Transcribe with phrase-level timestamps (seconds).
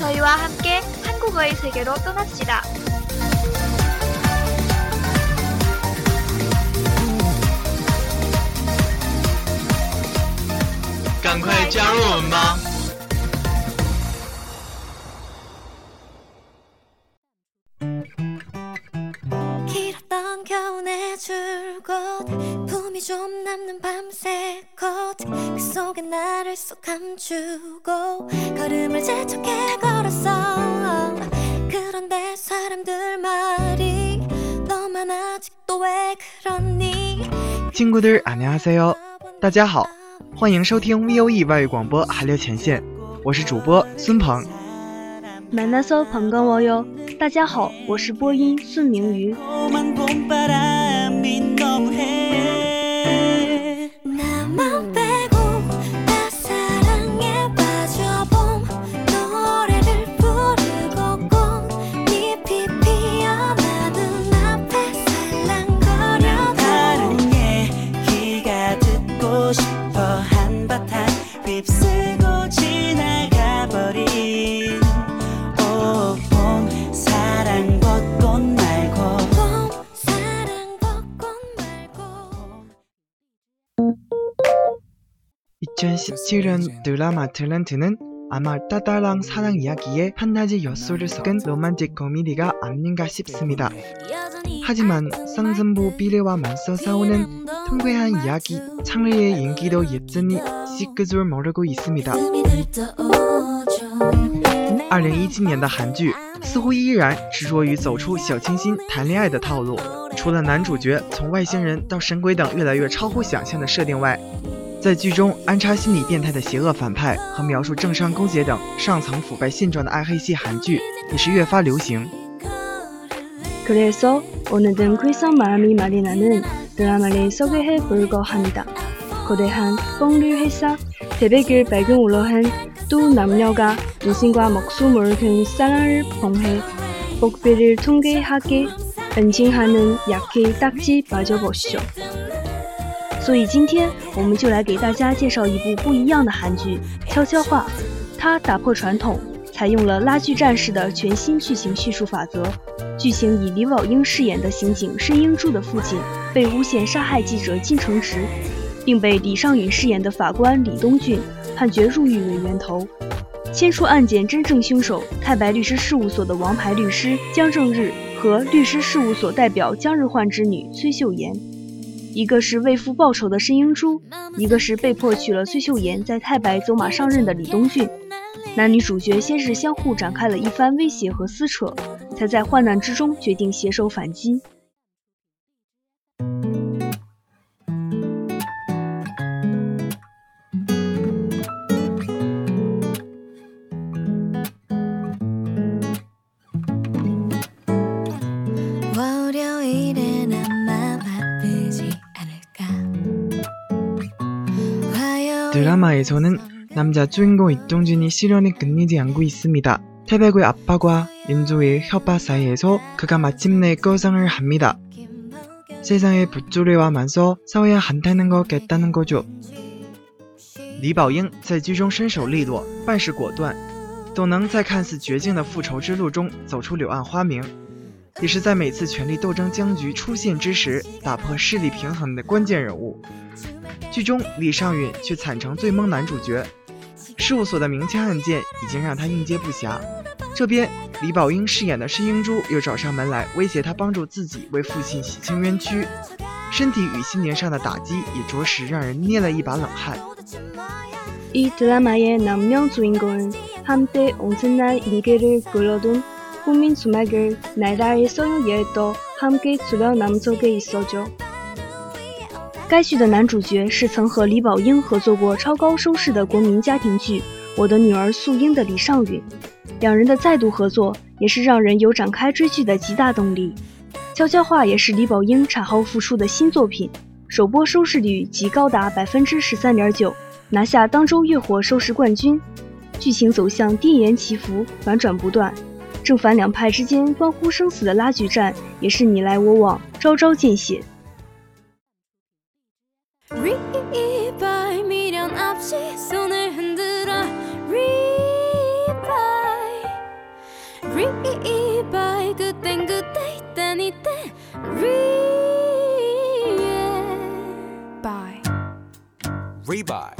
[0.00, 2.62] 저희와 함께 한국어의 세계로 떠납시다.
[19.68, 31.15] 길었던 겨운의 줄곧 품이 좀 남는 밤새 컷그 속에 나를 쏙 감추고 걸음을 재촉해 걸었어
[31.69, 34.19] 그런데 사람들 말이
[34.67, 37.29] 너만 아직도 왜 그러니
[37.73, 38.95] 亲故的안녕하세요，
[39.41, 39.85] 大家好，
[40.35, 42.81] 欢迎收听 VOE 外语广播韩流前线，
[43.23, 44.45] 我是主播孙鹏。
[45.51, 46.85] 만나서 반가워요.
[47.19, 49.35] 大家好，我是播音孙明瑜。
[85.79, 87.97] 2017년 드라마 탤런트는
[88.29, 93.69] 아마 따다랑 사랑 이야기에 한낮의 엿소를 섞은 로man틱 코미디가 아닌가 싶습니다.
[94.65, 100.39] 하지만 상승부 비례와 맞서 싸우는 통쾌한 이야기 창리의 인기도 여전히
[100.77, 102.13] 식을 줄 모르고 있습니다.
[104.89, 109.77] 二零一七年的韩剧似乎依然执着于走出小清新谈恋爱的套路，
[110.15, 114.19] 除了男主角从外星人到神鬼等越来越超乎想象的设定外，
[114.81, 120.79] 在剧中安插心理变态的邪恶反派和描述政商勾结等上层腐败现状的暗黑系韩剧
[121.11, 122.07] 也是越发流行。
[123.65, 124.21] 그래서
[124.51, 126.43] 오늘은 쾌성 마음이 많이 나는
[126.75, 128.65] 드라마를 소개해 볼까 합니다.
[129.27, 130.77] 거대한 뽕류 회사
[131.19, 136.61] 대백을 배경으로 한 두 남녀가 인생과 목숨을 건 사랑을 봉해
[137.19, 138.67] 복비를 통계하게
[139.17, 141.79] 恩情하는 약해 딱지 빠져보시죠.
[143.20, 146.78] 所以今天我们就来给大家介绍一部不一样的韩剧
[147.12, 147.66] 《悄悄话》，
[148.18, 149.20] 它打破传统，
[149.52, 152.42] 采用了拉锯战式的全新剧情叙述法则。
[152.98, 155.98] 剧情以李宝英饰演的刑警申英柱的父亲
[156.34, 158.24] 被诬陷杀害记者金承植，
[158.84, 161.20] 并被李尚允饰演的法官李东俊
[161.54, 162.86] 判决入狱为源头。
[163.52, 171.34] 牵出案件真正凶手太白律师事务所的王牌律师江正日和律师事务所代表江日焕之女崔秀妍，
[172.12, 174.02] 一个是为父报仇的申英珠，
[174.36, 177.88] 一个是被迫娶了崔秀妍在太白走马上任的李东俊。
[178.56, 181.74] 男女主角先是相互展开了一番威胁和撕扯，
[182.16, 184.40] 才在患难之中决定携手反击。
[205.53, 206.37] 드라마에서는
[206.75, 209.81] 남자 주인공 이동준이 시련에 끝내지 않고 있습니다.
[210.05, 214.77] 태백의 아빠와 민조의 협박 사이에서 그가 마침내 거상을 합니다.
[215.81, 219.23] 세상에 붓조리와 많서 싸워야 한다는 거겠다는 거죠.
[220.81, 223.55] 李宝英在剧中身手利落，办事果断，
[224.13, 227.41] 总能在看似绝境的复仇之路中走出柳暗花明，
[228.21, 233.01] 也是在每次权力斗争僵局出现之时打破势力平衡的关键人物。
[233.91, 236.45] 剧中李尚允却惨成最懵男主角，
[237.17, 239.79] 事务所的明枪暗箭已经让他应接不暇。
[240.33, 240.69] 这边
[241.01, 245.87] 李宝英饰演的申英珠又找上门来威胁他帮助自己为父亲洗清冤屈，
[246.51, 249.97] 身体与心灵上的打击也着实让人捏了一把冷汗。
[251.33, 256.01] 이 드라마의 남녀 주인공은 한때 엄청난 인기를 끌어둔
[256.43, 261.07] 국민 수막을 나라의 소유예도 함께 수려 남속에 있어죠.
[262.67, 267.19] 该剧的男主角是曾和李宝英合作过超高收视的国民家庭剧《
[267.55, 269.21] 我的女儿素英》的李尚允，
[269.79, 273.53] 两人的再度合作也是让人有展开追剧的极大动力。
[274.15, 276.89] 悄悄话也是李宝英产后复出的新作品，
[277.27, 280.13] 首播收视率即高达百分之十三点九。
[280.49, 282.39] 拿下当周月火收视冠军，
[282.99, 285.53] 剧情走向跌宕起伏，反转不断，
[286.02, 290.82] 正反两派之间关乎生死的拉锯战也是你来我往，招招见血。
[309.66, 310.19] Rebuy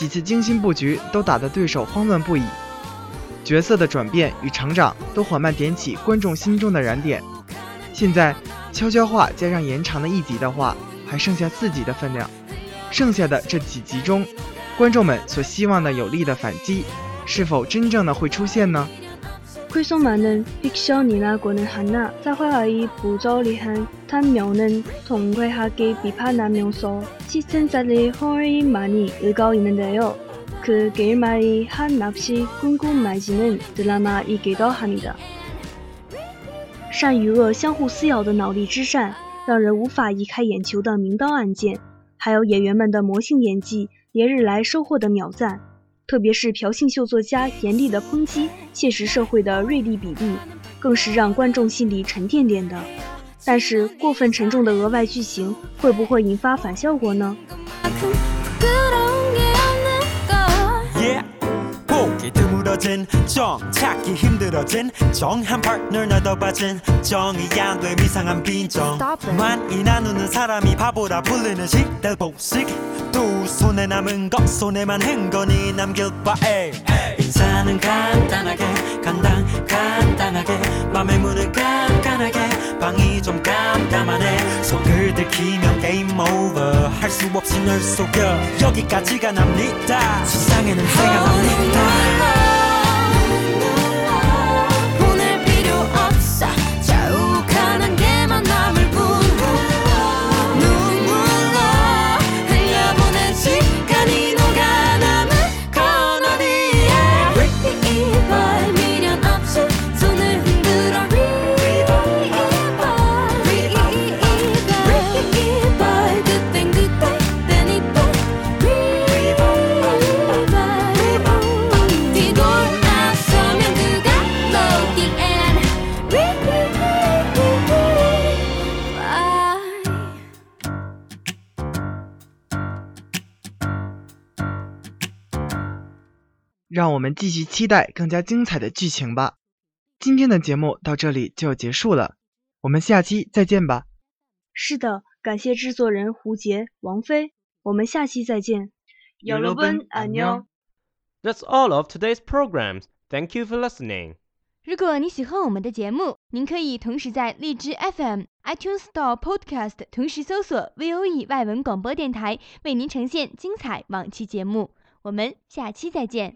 [0.00, 2.42] 几次精心布局都打得对手慌乱不已，
[3.44, 7.22] 角色的转变与成长都缓慢点起观众心中的燃点。
[7.92, 8.34] 现在
[8.72, 10.74] 悄悄话加上延长的一集的话，
[11.06, 12.30] 还剩下四集的分量。
[12.90, 14.26] 剩下的这几集中，
[14.78, 16.82] 观众们所希望的有力的反击，
[17.26, 18.88] 是否真正的会出现呢？
[19.71, 30.17] 쿨소마는 픽션이나 고는 하나 사화의 부조리한 단면은 통쾌하게 비판하면서 시청자들의 호응이 많이 일고 있는데요.
[30.61, 35.15] 그 결말이 한없이 궁금해지는 드라마이기도 합니다.
[36.91, 39.13] 善与恶相互撕咬的脑力之战，
[39.45, 41.77] 让人无法移开眼球的明刀暗剑，
[42.17, 45.68] 还有演员们的魔性演技，连日来收获的秒赞。
[46.10, 50.34] 特别是朴信秀作家严厉的抨击现实社会的锐利比例，
[50.80, 52.76] 更是让观众心里沉甸甸的。
[53.44, 57.36] 但是过分沉重的额外剧情会不会引发反效果呢？
[73.12, 76.72] 두 손에 남은 것 손에만 흥건히 남길 바에.
[77.18, 78.64] 인사는 간단하게
[79.02, 80.58] 간단 간단하게.
[80.92, 84.62] 맘의 문을 깐깐하게 방이 좀 깜깜하네.
[84.62, 88.38] 속을 들키면 게임 오버 할 수 없이 널 속여.
[88.62, 90.24] 여기까지가 납니다.
[90.24, 91.80] 세상에는 해가 어, 납니다.
[91.80, 92.39] 어, 어.
[136.79, 139.37] 让我们继续期待更加精彩的剧情吧。
[139.99, 142.15] 今天的节目到这里就要结束了，
[142.61, 143.85] 我们下期再见吧。
[144.53, 148.71] 是的，感谢制作人胡杰、王菲，我们下期再见。
[149.21, 150.45] 여러분, 안녕.
[151.21, 152.83] That's all of today's programs.
[153.09, 154.15] Thank you for listening.
[154.63, 164.71] 如果你喜欢我们的节目，您可以同时在荔枝 FM、iTunes Store Podcast 同时搜索 VOE 外文广播电台，为您呈现精彩往期节目。
[165.03, 166.35] 我们下期再见。